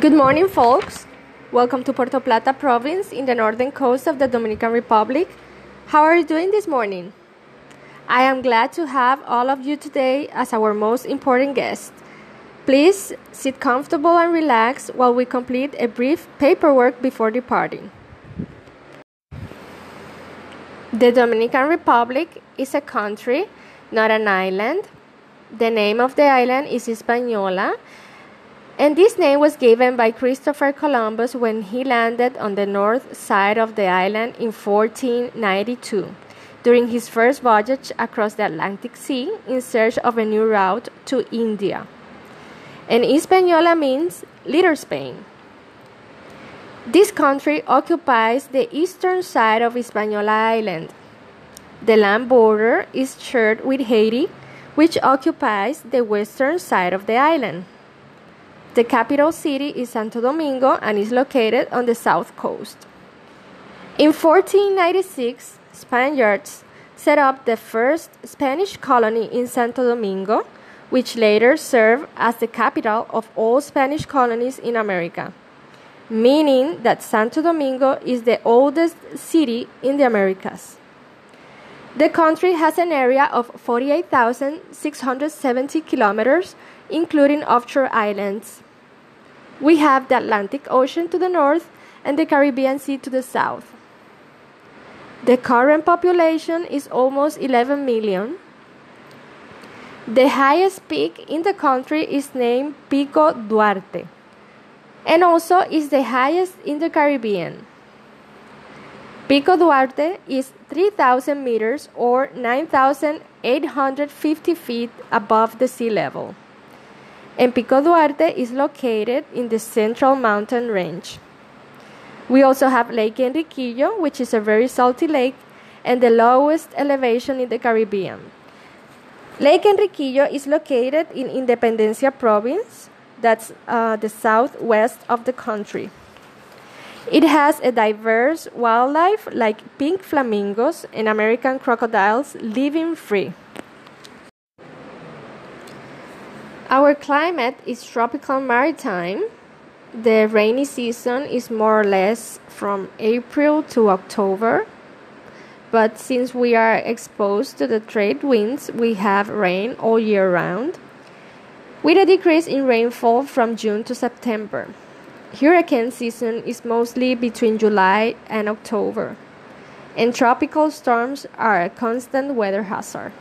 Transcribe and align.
Good 0.00 0.12
morning, 0.12 0.48
folks. 0.48 1.06
Welcome 1.52 1.84
to 1.84 1.92
Puerto 1.92 2.18
Plata 2.18 2.52
province 2.52 3.12
in 3.12 3.26
the 3.26 3.34
northern 3.34 3.70
coast 3.70 4.08
of 4.08 4.18
the 4.18 4.26
Dominican 4.26 4.72
Republic. 4.72 5.28
How 5.86 6.02
are 6.02 6.16
you 6.16 6.24
doing 6.24 6.50
this 6.50 6.66
morning? 6.66 7.12
I 8.08 8.22
am 8.22 8.42
glad 8.42 8.72
to 8.72 8.88
have 8.88 9.22
all 9.24 9.48
of 9.48 9.64
you 9.64 9.76
today 9.76 10.26
as 10.32 10.52
our 10.52 10.74
most 10.74 11.06
important 11.06 11.54
guest. 11.54 11.92
Please 12.66 13.12
sit 13.30 13.60
comfortable 13.60 14.18
and 14.18 14.32
relax 14.32 14.88
while 14.88 15.14
we 15.14 15.24
complete 15.24 15.76
a 15.78 15.86
brief 15.86 16.26
paperwork 16.40 17.00
before 17.00 17.30
departing. 17.30 17.92
The 20.92 21.12
Dominican 21.12 21.68
Republic 21.68 22.42
is 22.58 22.74
a 22.74 22.80
country, 22.80 23.44
not 23.92 24.10
an 24.10 24.26
island. 24.26 24.88
The 25.56 25.70
name 25.70 26.00
of 26.00 26.16
the 26.16 26.24
island 26.24 26.66
is 26.66 26.86
Hispaniola 26.86 27.76
and 28.78 28.96
this 28.96 29.16
name 29.18 29.38
was 29.38 29.56
given 29.56 29.96
by 29.96 30.10
Christopher 30.10 30.72
Columbus 30.72 31.34
when 31.34 31.62
he 31.62 31.84
landed 31.84 32.36
on 32.38 32.56
the 32.56 32.66
north 32.66 33.16
side 33.16 33.56
of 33.56 33.76
the 33.76 33.86
island 33.86 34.34
in 34.36 34.50
1492 34.50 36.14
during 36.64 36.88
his 36.88 37.08
first 37.08 37.42
voyage 37.42 37.92
across 37.98 38.34
the 38.34 38.46
Atlantic 38.46 38.96
Sea 38.96 39.30
in 39.46 39.60
search 39.60 39.98
of 39.98 40.18
a 40.18 40.24
new 40.24 40.44
route 40.44 40.88
to 41.04 41.24
India. 41.30 41.86
And 42.88 43.04
Hispaniola 43.04 43.76
means 43.76 44.24
Little 44.44 44.74
Spain. 44.74 45.24
This 46.86 47.12
country 47.12 47.62
occupies 47.66 48.48
the 48.48 48.68
eastern 48.74 49.22
side 49.22 49.62
of 49.62 49.74
Hispaniola 49.74 50.32
Island. 50.32 50.92
The 51.80 51.96
land 51.96 52.28
border 52.28 52.86
is 52.92 53.22
shared 53.22 53.64
with 53.64 53.82
Haiti, 53.82 54.28
which 54.74 54.98
occupies 55.02 55.82
the 55.82 56.02
western 56.02 56.58
side 56.58 56.92
of 56.92 57.06
the 57.06 57.16
island. 57.16 57.66
The 58.74 58.82
capital 58.82 59.30
city 59.30 59.68
is 59.68 59.90
Santo 59.90 60.20
Domingo 60.20 60.78
and 60.82 60.98
is 60.98 61.12
located 61.12 61.68
on 61.70 61.86
the 61.86 61.94
south 61.94 62.34
coast. 62.34 62.76
In 63.98 64.12
1496, 64.12 65.60
Spaniards 65.72 66.64
set 66.96 67.16
up 67.16 67.44
the 67.44 67.56
first 67.56 68.10
Spanish 68.26 68.76
colony 68.78 69.26
in 69.26 69.46
Santo 69.46 69.88
Domingo, 69.88 70.44
which 70.90 71.14
later 71.14 71.56
served 71.56 72.08
as 72.16 72.38
the 72.38 72.48
capital 72.48 73.06
of 73.10 73.30
all 73.36 73.60
Spanish 73.60 74.06
colonies 74.06 74.58
in 74.58 74.74
America, 74.74 75.32
meaning 76.10 76.82
that 76.82 77.00
Santo 77.00 77.42
Domingo 77.42 78.00
is 78.04 78.24
the 78.24 78.42
oldest 78.42 78.96
city 79.14 79.68
in 79.84 79.98
the 79.98 80.06
Americas. 80.06 80.78
The 81.96 82.08
country 82.08 82.54
has 82.54 82.76
an 82.76 82.90
area 82.90 83.28
of 83.30 83.52
48,670 83.54 85.80
kilometers, 85.82 86.56
including 86.90 87.44
offshore 87.44 87.88
islands. 87.92 88.63
We 89.60 89.76
have 89.76 90.08
the 90.08 90.16
Atlantic 90.18 90.66
Ocean 90.70 91.08
to 91.08 91.18
the 91.18 91.28
north 91.28 91.68
and 92.04 92.16
the 92.18 92.26
Caribbean 92.26 92.78
Sea 92.78 92.98
to 92.98 93.10
the 93.10 93.22
south. 93.22 93.72
The 95.24 95.36
current 95.36 95.86
population 95.86 96.64
is 96.66 96.88
almost 96.88 97.38
11 97.38 97.86
million. 97.86 98.36
The 100.06 100.28
highest 100.28 100.86
peak 100.88 101.30
in 101.30 101.42
the 101.42 101.54
country 101.54 102.04
is 102.04 102.34
named 102.34 102.74
Pico 102.90 103.32
Duarte 103.32 104.04
and 105.06 105.24
also 105.24 105.60
is 105.60 105.88
the 105.88 106.02
highest 106.02 106.58
in 106.64 106.78
the 106.78 106.90
Caribbean. 106.90 107.64
Pico 109.28 109.56
Duarte 109.56 110.18
is 110.28 110.52
3,000 110.68 111.42
meters 111.42 111.88
or 111.94 112.28
9,850 112.34 114.54
feet 114.54 114.90
above 115.10 115.58
the 115.58 115.68
sea 115.68 115.88
level 115.88 116.34
and 117.38 117.54
Pico 117.54 117.82
Duarte 117.82 118.32
is 118.36 118.52
located 118.52 119.24
in 119.34 119.48
the 119.48 119.58
central 119.58 120.14
mountain 120.14 120.68
range. 120.68 121.18
We 122.28 122.42
also 122.42 122.68
have 122.68 122.90
Lake 122.90 123.16
Enriquillo, 123.16 124.00
which 124.00 124.20
is 124.20 124.32
a 124.32 124.40
very 124.40 124.68
salty 124.68 125.06
lake 125.06 125.34
and 125.84 126.02
the 126.02 126.10
lowest 126.10 126.70
elevation 126.76 127.40
in 127.40 127.48
the 127.48 127.58
Caribbean. 127.58 128.30
Lake 129.40 129.64
Enriquillo 129.64 130.32
is 130.32 130.46
located 130.46 131.08
in 131.12 131.28
Independencia 131.28 132.16
province, 132.16 132.88
that's 133.20 133.52
uh, 133.66 133.96
the 133.96 134.08
southwest 134.08 135.00
of 135.08 135.24
the 135.24 135.32
country. 135.32 135.90
It 137.10 137.24
has 137.24 137.60
a 137.60 137.70
diverse 137.70 138.48
wildlife 138.54 139.28
like 139.32 139.60
pink 139.76 140.02
flamingos 140.02 140.86
and 140.92 141.08
American 141.08 141.58
crocodiles 141.58 142.34
living 142.36 142.94
free. 142.96 143.34
Our 146.74 146.96
climate 146.96 147.54
is 147.64 147.86
tropical 147.86 148.40
maritime. 148.40 149.22
The 149.94 150.26
rainy 150.26 150.64
season 150.64 151.22
is 151.22 151.48
more 151.48 151.82
or 151.82 151.84
less 151.84 152.40
from 152.48 152.90
April 152.98 153.62
to 153.74 153.90
October. 153.90 154.66
But 155.70 156.00
since 156.00 156.34
we 156.34 156.56
are 156.56 156.74
exposed 156.74 157.58
to 157.58 157.68
the 157.68 157.78
trade 157.78 158.24
winds, 158.24 158.72
we 158.72 158.94
have 158.94 159.28
rain 159.28 159.74
all 159.74 160.00
year 160.00 160.28
round, 160.28 160.80
with 161.84 161.96
a 161.96 162.04
decrease 162.04 162.48
in 162.48 162.66
rainfall 162.66 163.22
from 163.22 163.54
June 163.54 163.84
to 163.84 163.94
September. 163.94 164.66
Hurricane 165.38 165.92
season 165.92 166.42
is 166.42 166.64
mostly 166.64 167.14
between 167.14 167.56
July 167.56 168.16
and 168.26 168.48
October, 168.48 169.16
and 169.96 170.12
tropical 170.12 170.72
storms 170.72 171.24
are 171.38 171.62
a 171.62 171.70
constant 171.70 172.34
weather 172.34 172.64
hazard. 172.64 173.12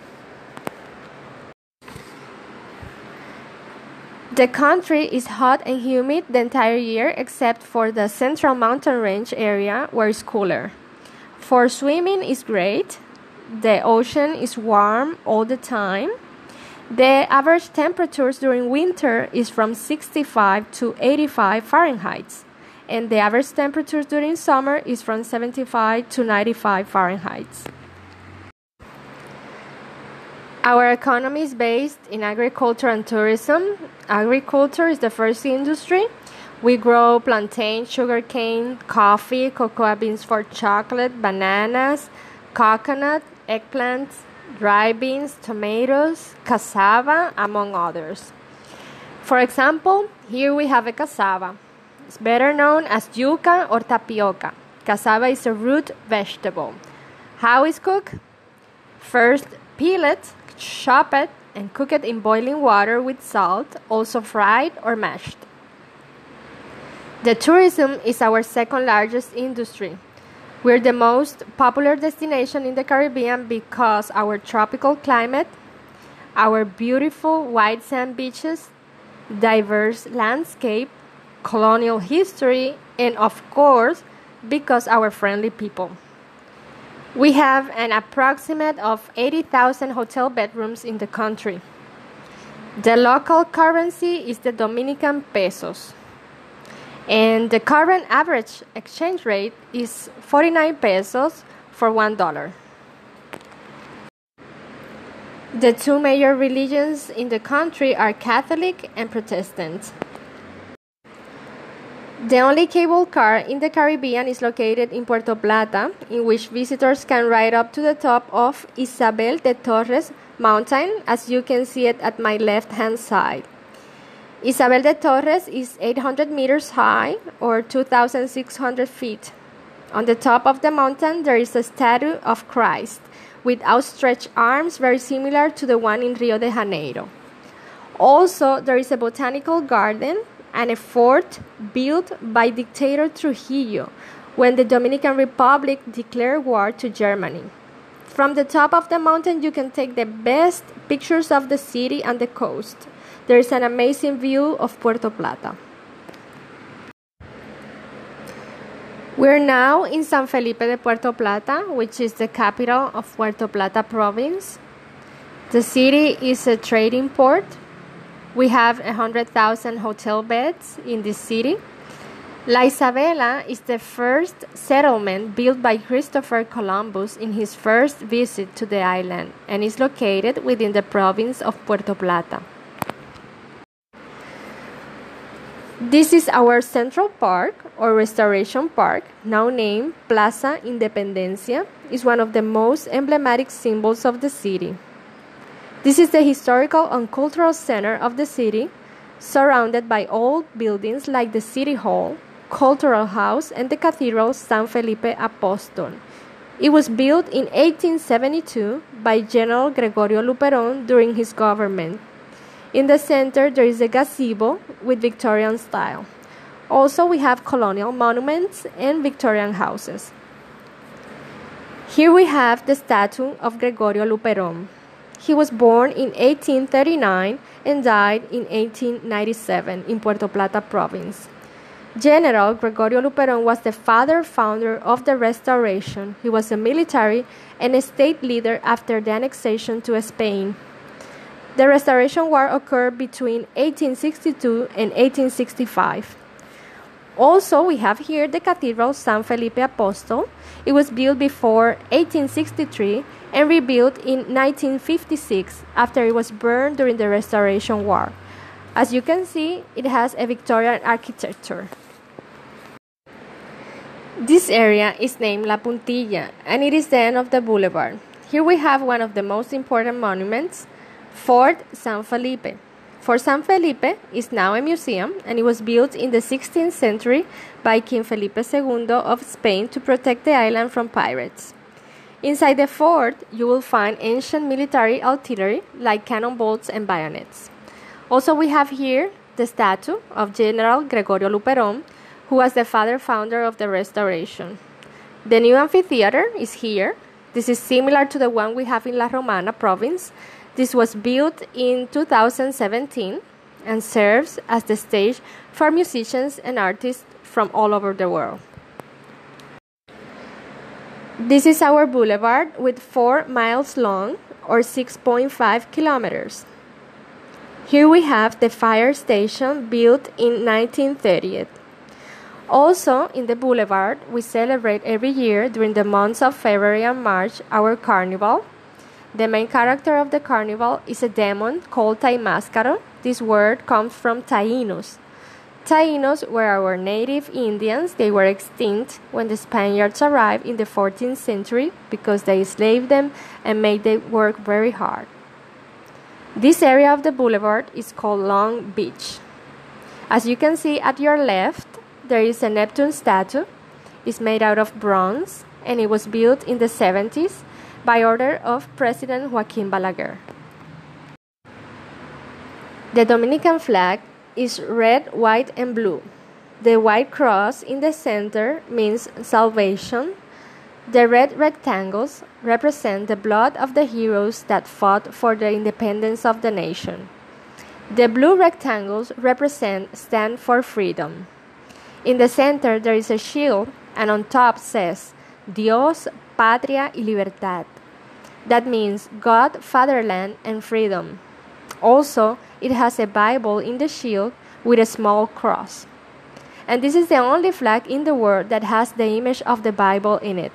The 4.36 4.48
country 4.48 5.06
is 5.06 5.28
hot 5.28 5.62
and 5.66 5.82
humid 5.82 6.26
the 6.30 6.40
entire 6.40 6.78
year 6.78 7.14
except 7.16 7.62
for 7.62 7.92
the 7.92 8.08
central 8.08 8.56
mountain 8.56 9.00
range 9.00 9.34
area 9.38 9.90
where 9.92 10.10
it's 10.10 10.24
cooler. 10.24 10.72
For 11.40 11.70
swimming 11.70 12.24
is 12.24 12.42
great. 12.42 12.98
The 13.62 13.82
ocean 13.84 14.34
is 14.34 14.58
warm 14.58 15.18
all 15.26 15.46
the 15.46 15.58
time. 15.58 16.10
The 16.90 17.28
average 17.30 17.72
temperatures 17.74 18.40
during 18.40 18.70
winter 18.70 19.30
is 19.34 19.50
from 19.50 19.76
65 19.76 20.72
to 20.80 20.96
85 21.00 21.64
Fahrenheit 21.64 22.44
and 22.90 23.10
the 23.10 23.18
average 23.18 23.52
temperatures 23.52 24.06
during 24.06 24.36
summer 24.36 24.78
is 24.78 25.02
from 25.02 25.24
75 25.24 26.10
to 26.10 26.24
95 26.24 26.88
Fahrenheit. 26.88 27.48
Our 30.66 30.94
economy 30.94 31.42
is 31.42 31.54
based 31.54 32.00
in 32.10 32.24
agriculture 32.24 32.88
and 32.88 33.06
tourism. 33.06 33.78
Agriculture 34.08 34.88
is 34.88 35.00
the 35.00 35.10
first 35.10 35.46
industry. 35.46 36.06
We 36.62 36.78
grow 36.78 37.20
plantain, 37.20 37.86
sugarcane, 37.86 38.78
coffee, 38.88 39.50
cocoa 39.50 39.94
beans 39.96 40.24
for 40.24 40.44
chocolate, 40.44 41.22
bananas, 41.22 42.10
coconut, 42.54 43.24
eggplants, 43.50 44.24
dry 44.58 44.94
beans, 44.94 45.36
tomatoes, 45.42 46.34
cassava, 46.46 47.34
among 47.36 47.76
others. 47.76 48.32
For 49.22 49.40
example, 49.40 50.08
here 50.30 50.56
we 50.56 50.68
have 50.68 50.88
a 50.88 50.94
cassava. 50.94 51.58
It's 52.08 52.18
better 52.18 52.54
known 52.54 52.86
as 52.86 53.10
yuca 53.10 53.70
or 53.70 53.82
tapioca. 53.82 54.54
Cassava 54.86 55.28
is 55.28 55.46
a 55.46 55.52
root 55.52 55.92
vegetable. 56.08 56.74
How 57.40 57.66
is 57.66 57.80
cooked? 57.80 58.16
First, 59.02 59.48
peel 59.76 60.06
it, 60.06 60.32
chop 60.58 61.14
it, 61.14 61.30
and 61.56 61.74
cook 61.74 61.92
it 61.92 62.04
in 62.04 62.20
boiling 62.20 62.62
water 62.62 63.02
with 63.02 63.22
salt, 63.22 63.76
also 63.90 64.22
fried 64.22 64.74
or 64.84 64.96
mashed. 64.96 65.38
The 67.24 67.36
tourism 67.36 68.02
is 68.04 68.22
our 68.22 68.44
second 68.44 68.86
largest 68.86 69.34
industry. 69.34 69.98
We're 70.64 70.80
the 70.80 70.94
most 70.94 71.44
popular 71.58 71.96
destination 71.96 72.66
in 72.66 72.76
the 72.76 72.84
Caribbean 72.84 73.48
because 73.48 74.12
our 74.14 74.38
tropical 74.38 74.96
climate, 74.96 75.48
our 76.36 76.66
beautiful 76.66 77.46
white 77.46 77.84
sand 77.84 78.18
beaches, 78.18 78.70
diverse 79.40 80.08
landscape, 80.08 80.90
colonial 81.44 82.00
history, 82.00 82.76
and 82.98 83.16
of 83.18 83.42
course, 83.52 84.04
because 84.48 84.88
our 84.88 85.12
friendly 85.12 85.50
people. 85.50 85.92
We 87.16 87.34
have 87.34 87.70
an 87.76 87.92
approximate 87.92 88.80
of 88.80 89.12
80,000 89.16 89.92
hotel 89.92 90.32
bedrooms 90.32 90.84
in 90.84 90.98
the 90.98 91.06
country. 91.06 91.62
The 92.82 92.98
local 92.98 93.46
currency 93.46 94.16
is 94.28 94.40
the 94.40 94.52
Dominican 94.52 95.22
pesos. 95.32 95.94
And 97.08 97.52
the 97.52 97.60
current 97.60 98.06
average 98.10 98.64
exchange 98.74 99.26
rate 99.26 99.54
is 99.74 100.10
49 100.22 100.76
pesos 100.78 101.44
for 101.72 101.92
$1. 101.92 102.52
The 105.60 105.72
two 105.72 106.00
major 106.00 106.36
religions 106.36 107.12
in 107.12 107.30
the 107.30 107.40
country 107.40 107.96
are 107.96 108.12
Catholic 108.12 108.90
and 108.96 109.12
Protestant. 109.12 109.92
The 112.26 112.40
only 112.40 112.68
cable 112.68 113.06
car 113.06 113.36
in 113.36 113.60
the 113.60 113.70
Caribbean 113.70 114.30
is 114.30 114.42
located 114.42 114.94
in 114.94 115.06
Puerto 115.06 115.36
Plata, 115.36 115.92
in 116.10 116.24
which 116.24 116.48
visitors 116.48 117.04
can 117.04 117.28
ride 117.28 117.54
up 117.54 117.74
to 117.74 117.82
the 117.82 117.96
top 117.96 118.30
of 118.32 118.66
Isabel 118.78 119.40
de 119.40 119.54
Torres 119.54 120.14
mountain, 120.40 121.04
as 121.06 121.30
you 121.30 121.42
can 121.42 121.66
see 121.66 121.86
it 121.88 122.00
at 122.00 122.20
my 122.20 122.38
left 122.38 122.72
hand 122.72 122.98
side. 122.98 123.44
Isabel 124.42 124.84
de 124.84 124.94
Torres 124.94 125.50
is 125.50 125.78
800 125.82 126.32
meters 126.32 126.70
high 126.70 127.18
or 127.42 127.62
2,600 127.62 128.88
feet. 128.88 129.34
On 129.92 130.06
the 130.06 130.16
top 130.16 130.46
of 130.46 130.62
the 130.62 130.72
mountain, 130.72 131.24
there 131.24 131.36
is 131.36 131.54
a 131.58 131.64
statue 131.64 132.20
of 132.24 132.48
Christ 132.48 133.02
with 133.44 133.62
outstretched 133.64 134.30
arms, 134.38 134.78
very 134.78 134.98
similar 134.98 135.50
to 135.50 135.66
the 135.66 135.78
one 135.78 136.02
in 136.02 136.14
Rio 136.14 136.38
de 136.38 136.52
Janeiro. 136.52 137.10
Also, 138.00 138.62
there 138.62 138.78
is 138.78 138.94
a 138.94 138.98
botanical 138.98 139.60
garden 139.60 140.24
and 140.54 140.72
a 140.72 140.76
fort 140.76 141.40
built 141.74 142.12
by 142.22 142.50
dictator 142.50 143.10
Trujillo 143.10 143.92
when 144.36 144.56
the 144.56 144.64
Dominican 144.64 145.18
Republic 145.18 145.80
declared 145.92 146.46
war 146.46 146.72
to 146.72 146.90
Germany. 146.90 147.44
From 148.06 148.36
the 148.36 148.44
top 148.44 148.74
of 148.74 148.90
the 148.90 149.00
mountain, 149.00 149.42
you 149.42 149.52
can 149.52 149.72
take 149.72 149.96
the 149.96 150.06
best 150.06 150.64
pictures 150.88 151.32
of 151.32 151.50
the 151.50 151.58
city 151.58 152.04
and 152.04 152.20
the 152.20 152.28
coast. 152.28 152.88
There 153.28 153.40
is 153.40 153.52
an 153.52 153.64
amazing 153.64 154.20
view 154.20 154.56
of 154.58 154.80
Puerto 154.80 155.10
Plata. 155.10 155.56
We're 159.18 159.40
now 159.40 159.84
in 159.84 160.04
San 160.04 160.28
Felipe 160.28 160.60
de 160.60 160.78
Puerto 160.78 161.14
Plata, 161.14 161.66
which 161.70 162.00
is 162.00 162.14
the 162.14 162.28
capital 162.28 162.90
of 162.94 163.16
Puerto 163.16 163.48
Plata 163.48 163.84
province. 163.84 164.60
The 165.52 165.62
city 165.62 166.18
is 166.20 166.48
a 166.48 166.58
trading 166.58 167.10
port. 167.10 167.46
We 168.36 168.48
have 168.48 168.80
100,000 168.80 169.78
hotel 169.78 170.24
beds 170.24 170.80
in 170.88 171.04
this 171.04 171.18
city. 171.18 171.58
La 172.48 172.62
Isabela 172.62 173.48
is 173.48 173.60
the 173.62 173.78
first 173.78 174.46
settlement 174.56 175.36
built 175.36 175.62
by 175.62 175.78
Christopher 175.78 176.44
Columbus 176.44 177.16
in 177.16 177.34
his 177.34 177.54
first 177.54 178.00
visit 178.00 178.56
to 178.56 178.66
the 178.66 178.82
island 178.82 179.34
and 179.48 179.64
is 179.64 179.80
located 179.80 180.44
within 180.44 180.72
the 180.74 180.82
province 180.82 181.44
of 181.44 181.64
Puerto 181.68 181.94
Plata. 181.94 182.42
This 185.80 186.12
is 186.12 186.28
our 186.30 186.62
Central 186.62 187.10
Park 187.10 187.54
or 187.78 187.94
Restoration 187.94 188.68
Park, 188.68 189.04
now 189.24 189.50
named 189.50 189.94
Plaza 190.08 190.60
Independencia, 190.66 191.68
is 191.92 192.04
one 192.04 192.20
of 192.20 192.34
the 192.34 192.42
most 192.42 192.88
emblematic 192.88 193.52
symbols 193.52 194.06
of 194.06 194.22
the 194.22 194.30
city. 194.30 194.76
This 195.84 196.00
is 196.00 196.12
the 196.12 196.22
historical 196.22 196.88
and 196.90 197.12
cultural 197.12 197.52
center 197.52 197.94
of 197.94 198.16
the 198.16 198.26
city, 198.26 198.70
surrounded 199.20 199.90
by 199.90 200.06
old 200.06 200.46
buildings 200.58 201.10
like 201.10 201.34
the 201.34 201.42
City 201.42 201.74
Hall, 201.74 202.16
Cultural 202.50 203.06
House, 203.08 203.52
and 203.52 203.70
the 203.70 203.76
Cathedral 203.76 204.34
San 204.34 204.68
Felipe 204.68 205.04
Apostol. 205.20 205.92
It 206.58 206.70
was 206.70 206.88
built 206.88 207.28
in 207.28 207.52
1872 207.52 208.82
by 209.04 209.20
General 209.20 209.72
Gregorio 209.72 210.22
Luperon 210.22 210.88
during 210.88 211.16
his 211.16 211.34
government. 211.34 212.00
In 212.72 212.88
the 212.88 212.98
center, 212.98 213.52
there 213.52 213.66
is 213.66 213.82
a 213.82 213.90
gazebo 213.90 214.60
with 214.82 215.02
Victorian 215.02 215.58
style. 215.58 216.06
Also, 216.72 217.06
we 217.06 217.18
have 217.18 217.44
colonial 217.44 217.92
monuments 217.92 218.66
and 218.78 219.04
Victorian 219.04 219.56
houses. 219.56 220.14
Here 221.90 222.14
we 222.14 222.24
have 222.24 222.66
the 222.66 222.76
statue 222.76 223.36
of 223.42 223.60
Gregorio 223.60 224.06
Luperon. 224.06 224.68
He 225.26 225.34
was 225.34 225.52
born 225.52 225.92
in 225.92 226.12
1839 226.20 227.40
and 227.64 227.84
died 227.84 228.24
in 228.30 228.44
1897 228.52 229.86
in 229.88 230.02
Puerto 230.02 230.28
Plata 230.28 230.60
province. 230.60 231.30
General 231.98 232.56
Gregorio 232.56 233.00
Luperon 233.00 233.44
was 233.44 233.62
the 233.62 233.72
father 233.72 234.24
founder 234.24 234.78
of 234.78 235.06
the 235.06 235.16
Restoration. 235.16 236.16
He 236.22 236.28
was 236.28 236.52
a 236.52 236.58
military 236.58 237.26
and 237.58 237.74
a 237.74 237.82
state 237.82 238.22
leader 238.22 238.60
after 238.64 239.00
the 239.00 239.12
annexation 239.12 239.80
to 239.84 240.02
Spain. 240.02 240.56
The 241.56 241.70
Restoration 241.70 242.30
War 242.30 242.48
occurred 242.48 242.98
between 242.98 243.48
1862 243.56 244.68
and 244.76 244.92
1865. 244.92 246.18
Also, 247.18 247.62
we 247.62 247.78
have 247.78 248.00
here 248.00 248.28
the 248.28 248.40
Cathedral 248.40 248.94
San 248.94 249.22
Felipe 249.22 249.58
Apostol. 249.58 250.28
It 250.66 250.72
was 250.72 250.90
built 250.90 251.20
before 251.20 251.78
1863 251.92 253.06
and 253.32 253.48
rebuilt 253.48 253.98
in 254.00 254.34
1956 254.34 255.64
after 255.76 256.06
it 256.06 256.16
was 256.16 256.32
burned 256.32 256.78
during 256.78 256.98
the 256.98 257.08
Restoration 257.08 257.86
War. 257.86 258.12
As 258.76 258.92
you 258.92 259.04
can 259.04 259.26
see, 259.26 259.64
it 259.76 259.86
has 259.86 260.16
a 260.18 260.26
Victorian 260.26 260.82
architecture. 260.84 261.70
This 264.18 264.50
area 264.50 264.96
is 265.00 265.20
named 265.20 265.46
La 265.46 265.58
Puntilla 265.58 266.32
and 266.46 266.64
it 266.64 266.74
is 266.74 266.88
the 266.88 266.98
end 266.98 267.18
of 267.18 267.30
the 267.30 267.42
boulevard. 267.42 268.00
Here 268.32 268.44
we 268.44 268.58
have 268.58 268.82
one 268.82 269.02
of 269.02 269.14
the 269.14 269.22
most 269.22 269.54
important 269.54 270.00
monuments, 270.00 270.66
Fort 271.14 271.62
San 271.74 272.02
Felipe. 272.02 272.58
Fort 273.04 273.20
San 273.20 273.44
Felipe 273.44 274.00
is 274.14 274.32
now 274.32 274.56
a 274.56 274.62
museum 274.62 275.16
and 275.26 275.38
it 275.38 275.44
was 275.44 275.60
built 275.60 275.94
in 275.94 276.12
the 276.12 276.20
16th 276.20 276.72
century 276.72 277.26
by 277.62 277.82
King 277.82 278.02
Felipe 278.02 278.38
II 278.38 278.90
of 278.92 279.22
Spain 279.24 279.68
to 279.68 279.82
protect 279.82 280.24
the 280.24 280.32
island 280.32 280.72
from 280.72 280.88
pirates. 280.88 281.54
Inside 282.22 282.54
the 282.54 282.66
fort, 282.66 283.18
you 283.30 283.46
will 283.46 283.60
find 283.60 283.98
ancient 284.00 284.46
military 284.46 285.04
artillery 285.04 285.64
like 285.78 286.06
cannonballs 286.06 286.70
and 286.70 286.88
bayonets. 286.88 287.50
Also, 288.10 288.34
we 288.34 288.48
have 288.48 288.70
here 288.70 289.12
the 289.36 289.48
statue 289.48 289.98
of 290.16 290.34
General 290.34 290.84
Gregorio 290.84 291.28
Luperon, 291.28 291.84
who 292.30 292.38
was 292.38 292.54
the 292.54 292.64
father 292.64 292.98
founder 292.98 293.44
of 293.44 293.58
the 293.58 293.68
restoration. 293.68 294.60
The 295.26 295.42
new 295.42 295.58
amphitheater 295.58 296.32
is 296.40 296.54
here. 296.64 296.96
This 297.34 297.50
is 297.50 297.60
similar 297.60 298.06
to 298.06 298.18
the 298.18 298.30
one 298.30 298.56
we 298.56 298.64
have 298.64 298.88
in 298.88 298.98
La 298.98 299.10
Romana 299.12 299.52
province 299.52 300.14
this 300.56 300.76
was 300.76 300.96
built 300.96 301.44
in 301.54 301.88
2017 301.88 303.22
and 303.66 303.84
serves 303.84 304.40
as 304.48 304.64
the 304.64 304.76
stage 304.76 305.20
for 305.52 305.72
musicians 305.72 306.40
and 306.40 306.60
artists 306.60 307.06
from 307.22 307.50
all 307.54 307.74
over 307.74 307.94
the 307.94 308.10
world. 308.10 308.40
This 311.20 311.46
is 311.46 311.62
our 311.62 311.88
boulevard 311.88 312.58
with 312.60 312.80
4 312.80 313.28
miles 313.28 313.78
long 313.78 314.18
or 314.48 314.60
6.5 314.60 315.72
kilometers. 315.72 316.46
Here 317.66 317.88
we 317.88 318.02
have 318.02 318.40
the 318.40 318.50
fire 318.50 318.94
station 318.94 319.68
built 319.68 320.10
in 320.18 320.44
1930. 320.46 321.48
Also, 322.50 323.08
in 323.16 323.28
the 323.28 323.36
boulevard, 323.36 323.98
we 324.12 324.22
celebrate 324.22 324.84
every 324.84 325.10
year 325.10 325.48
during 325.48 325.74
the 325.74 325.84
months 325.84 326.22
of 326.22 326.36
February 326.36 326.84
and 326.84 327.02
March 327.02 327.42
our 327.52 327.76
carnival 327.76 328.44
the 329.16 329.28
main 329.28 329.48
character 329.48 329.96
of 329.98 330.10
the 330.10 330.20
carnival 330.20 330.82
is 330.88 331.04
a 331.04 331.10
demon 331.10 331.62
called 331.70 332.00
Taimascaro. 332.00 332.82
This 333.04 333.22
word 333.22 333.66
comes 333.68 333.94
from 333.94 334.24
Taínos. 334.24 334.98
Taínos 335.66 336.28
were 336.28 336.44
our 336.46 336.76
native 336.76 337.30
Indians. 337.30 337.94
They 337.94 338.10
were 338.10 338.26
extinct 338.26 339.00
when 339.12 339.28
the 339.28 339.38
Spaniards 339.38 340.02
arrived 340.02 340.46
in 340.46 340.58
the 340.58 340.66
14th 340.66 341.18
century 341.18 341.72
because 341.90 342.24
they 342.24 342.40
enslaved 342.40 342.90
them 342.90 343.12
and 343.46 343.62
made 343.62 343.84
them 343.84 344.12
work 344.12 344.40
very 344.40 344.72
hard. 344.72 345.08
This 346.36 346.64
area 346.64 346.92
of 346.92 347.04
the 347.04 347.12
boulevard 347.12 347.70
is 347.76 347.92
called 347.92 348.22
Long 348.22 348.72
Beach. 348.72 349.20
As 350.10 350.26
you 350.26 350.36
can 350.36 350.58
see 350.58 350.80
at 350.80 351.00
your 351.00 351.24
left, 351.24 351.68
there 352.04 352.24
is 352.24 352.42
a 352.42 352.50
Neptune 352.50 352.92
statue. 352.92 353.46
It's 354.06 354.20
made 354.20 354.42
out 354.42 354.58
of 354.58 354.78
bronze 354.80 355.46
and 355.64 355.80
it 355.80 355.90
was 355.90 356.08
built 356.08 356.44
in 356.46 356.58
the 356.58 356.66
70s 356.66 357.44
by 357.86 358.04
order 358.04 358.40
of 358.44 358.68
President 358.76 359.32
Joaquin 359.32 359.70
Balaguer. 359.70 360.18
The 362.94 363.06
Dominican 363.06 363.60
flag 363.60 364.02
is 364.36 364.60
red, 364.60 365.14
white, 365.14 365.52
and 365.58 365.74
blue. 365.74 366.02
The 366.62 366.78
white 366.80 367.12
cross 367.12 367.64
in 367.64 367.82
the 367.82 367.92
center 367.92 368.62
means 368.70 369.10
salvation. 369.22 370.14
The 370.92 371.08
red 371.08 371.38
rectangles 371.38 372.24
represent 372.42 373.08
the 373.08 373.16
blood 373.16 373.58
of 373.58 373.74
the 373.74 373.86
heroes 373.86 374.44
that 374.44 374.68
fought 374.68 375.14
for 375.14 375.36
the 375.36 375.52
independence 375.52 376.26
of 376.26 376.42
the 376.42 376.52
nation. 376.52 377.10
The 377.90 378.08
blue 378.08 378.36
rectangles 378.38 379.12
represent 379.18 379.98
stand 379.98 380.40
for 380.40 380.62
freedom. 380.62 381.28
In 382.06 382.18
the 382.18 382.28
center 382.28 382.80
there 382.80 382.96
is 382.96 383.12
a 383.12 383.18
shield 383.18 383.70
and 383.96 384.12
on 384.12 384.24
top 384.26 384.60
says 384.60 385.14
Dios, 385.52 386.08
Patria 386.38 386.92
y 386.96 387.02
Libertad. 387.02 387.66
That 388.46 388.68
means 388.68 389.10
God, 389.20 389.64
fatherland, 389.64 390.38
and 390.44 390.64
freedom. 390.64 391.20
Also, 391.82 392.38
it 392.62 392.72
has 392.72 393.00
a 393.00 393.08
Bible 393.08 393.60
in 393.60 393.78
the 393.78 393.88
shield 393.88 394.34
with 394.64 394.80
a 394.80 394.86
small 394.86 395.28
cross. 395.28 395.86
And 396.68 396.82
this 396.82 396.96
is 396.96 397.08
the 397.08 397.18
only 397.18 397.52
flag 397.52 397.88
in 397.88 398.04
the 398.04 398.16
world 398.16 398.50
that 398.50 398.64
has 398.64 398.94
the 398.94 399.08
image 399.08 399.42
of 399.44 399.64
the 399.64 399.72
Bible 399.72 400.18
in 400.18 400.40
it. 400.40 400.52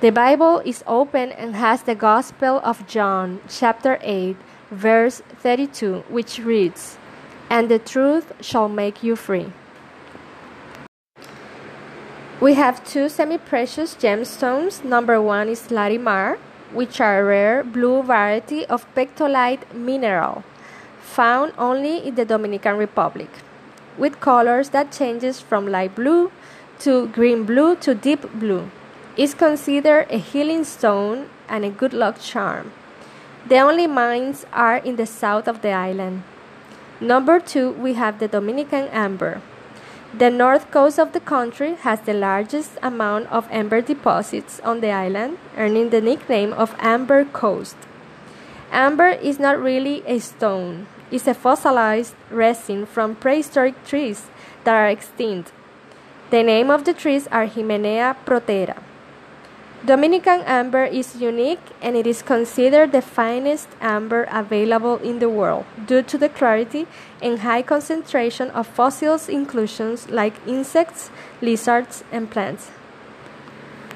The 0.00 0.10
Bible 0.10 0.58
is 0.64 0.82
open 0.86 1.30
and 1.32 1.54
has 1.54 1.82
the 1.82 1.94
Gospel 1.94 2.60
of 2.64 2.86
John, 2.86 3.40
chapter 3.48 3.98
8, 4.02 4.36
verse 4.70 5.22
32, 5.40 6.04
which 6.08 6.38
reads, 6.40 6.98
And 7.48 7.70
the 7.70 7.78
truth 7.78 8.32
shall 8.40 8.68
make 8.68 9.02
you 9.02 9.16
free. 9.16 9.52
We 12.40 12.54
have 12.54 12.84
two 12.84 13.08
semi 13.08 13.38
precious 13.38 13.94
gemstones. 13.94 14.84
Number 14.84 15.22
one 15.22 15.48
is 15.48 15.68
Larimar, 15.68 16.38
which 16.74 17.00
are 17.00 17.20
a 17.20 17.24
rare 17.24 17.64
blue 17.64 18.02
variety 18.02 18.66
of 18.66 18.92
pectolite 18.94 19.72
mineral 19.72 20.42
found 21.00 21.52
only 21.56 21.98
in 21.98 22.16
the 22.16 22.24
Dominican 22.24 22.76
Republic, 22.76 23.30
with 23.96 24.20
colors 24.20 24.70
that 24.70 24.90
changes 24.90 25.40
from 25.40 25.68
light 25.68 25.94
blue 25.94 26.32
to 26.80 27.06
green 27.08 27.44
blue 27.44 27.76
to 27.76 27.94
deep 27.94 28.22
blue. 28.34 28.70
Is 29.16 29.32
considered 29.32 30.08
a 30.10 30.18
healing 30.18 30.64
stone 30.64 31.28
and 31.48 31.64
a 31.64 31.70
good 31.70 31.92
luck 31.94 32.20
charm. 32.20 32.72
The 33.46 33.60
only 33.60 33.86
mines 33.86 34.44
are 34.52 34.78
in 34.78 34.96
the 34.96 35.06
south 35.06 35.46
of 35.46 35.62
the 35.62 35.70
island. 35.70 36.24
Number 37.00 37.38
two, 37.38 37.70
we 37.70 37.94
have 37.94 38.18
the 38.18 38.26
Dominican 38.26 38.88
amber. 38.88 39.40
The 40.16 40.30
north 40.30 40.70
coast 40.70 41.00
of 41.00 41.10
the 41.10 41.18
country 41.18 41.74
has 41.82 42.00
the 42.02 42.14
largest 42.14 42.78
amount 42.84 43.26
of 43.32 43.50
amber 43.50 43.80
deposits 43.80 44.60
on 44.60 44.80
the 44.80 44.92
island, 44.92 45.38
earning 45.56 45.90
the 45.90 46.00
nickname 46.00 46.52
of 46.52 46.76
Amber 46.78 47.24
Coast. 47.24 47.74
Amber 48.70 49.08
is 49.08 49.40
not 49.40 49.58
really 49.58 50.04
a 50.06 50.20
stone, 50.20 50.86
it's 51.10 51.26
a 51.26 51.34
fossilized 51.34 52.14
resin 52.30 52.86
from 52.86 53.16
prehistoric 53.16 53.74
trees 53.84 54.30
that 54.62 54.76
are 54.76 54.86
extinct. 54.86 55.50
The 56.30 56.44
name 56.44 56.70
of 56.70 56.84
the 56.84 56.94
trees 56.94 57.26
are 57.32 57.48
Hymenaea 57.48 58.14
protera. 58.24 58.78
Dominican 59.84 60.40
amber 60.46 60.84
is 60.84 61.20
unique 61.20 61.60
and 61.82 61.94
it 61.94 62.06
is 62.06 62.22
considered 62.22 62.90
the 62.92 63.02
finest 63.02 63.68
amber 63.82 64.26
available 64.32 64.96
in 64.96 65.18
the 65.18 65.28
world 65.28 65.66
due 65.84 66.00
to 66.00 66.16
the 66.16 66.30
clarity 66.30 66.86
and 67.20 67.40
high 67.40 67.60
concentration 67.60 68.48
of 68.52 68.66
fossils 68.66 69.28
inclusions 69.28 70.08
like 70.08 70.40
insects, 70.46 71.10
lizards, 71.42 72.02
and 72.10 72.30
plants. 72.30 72.70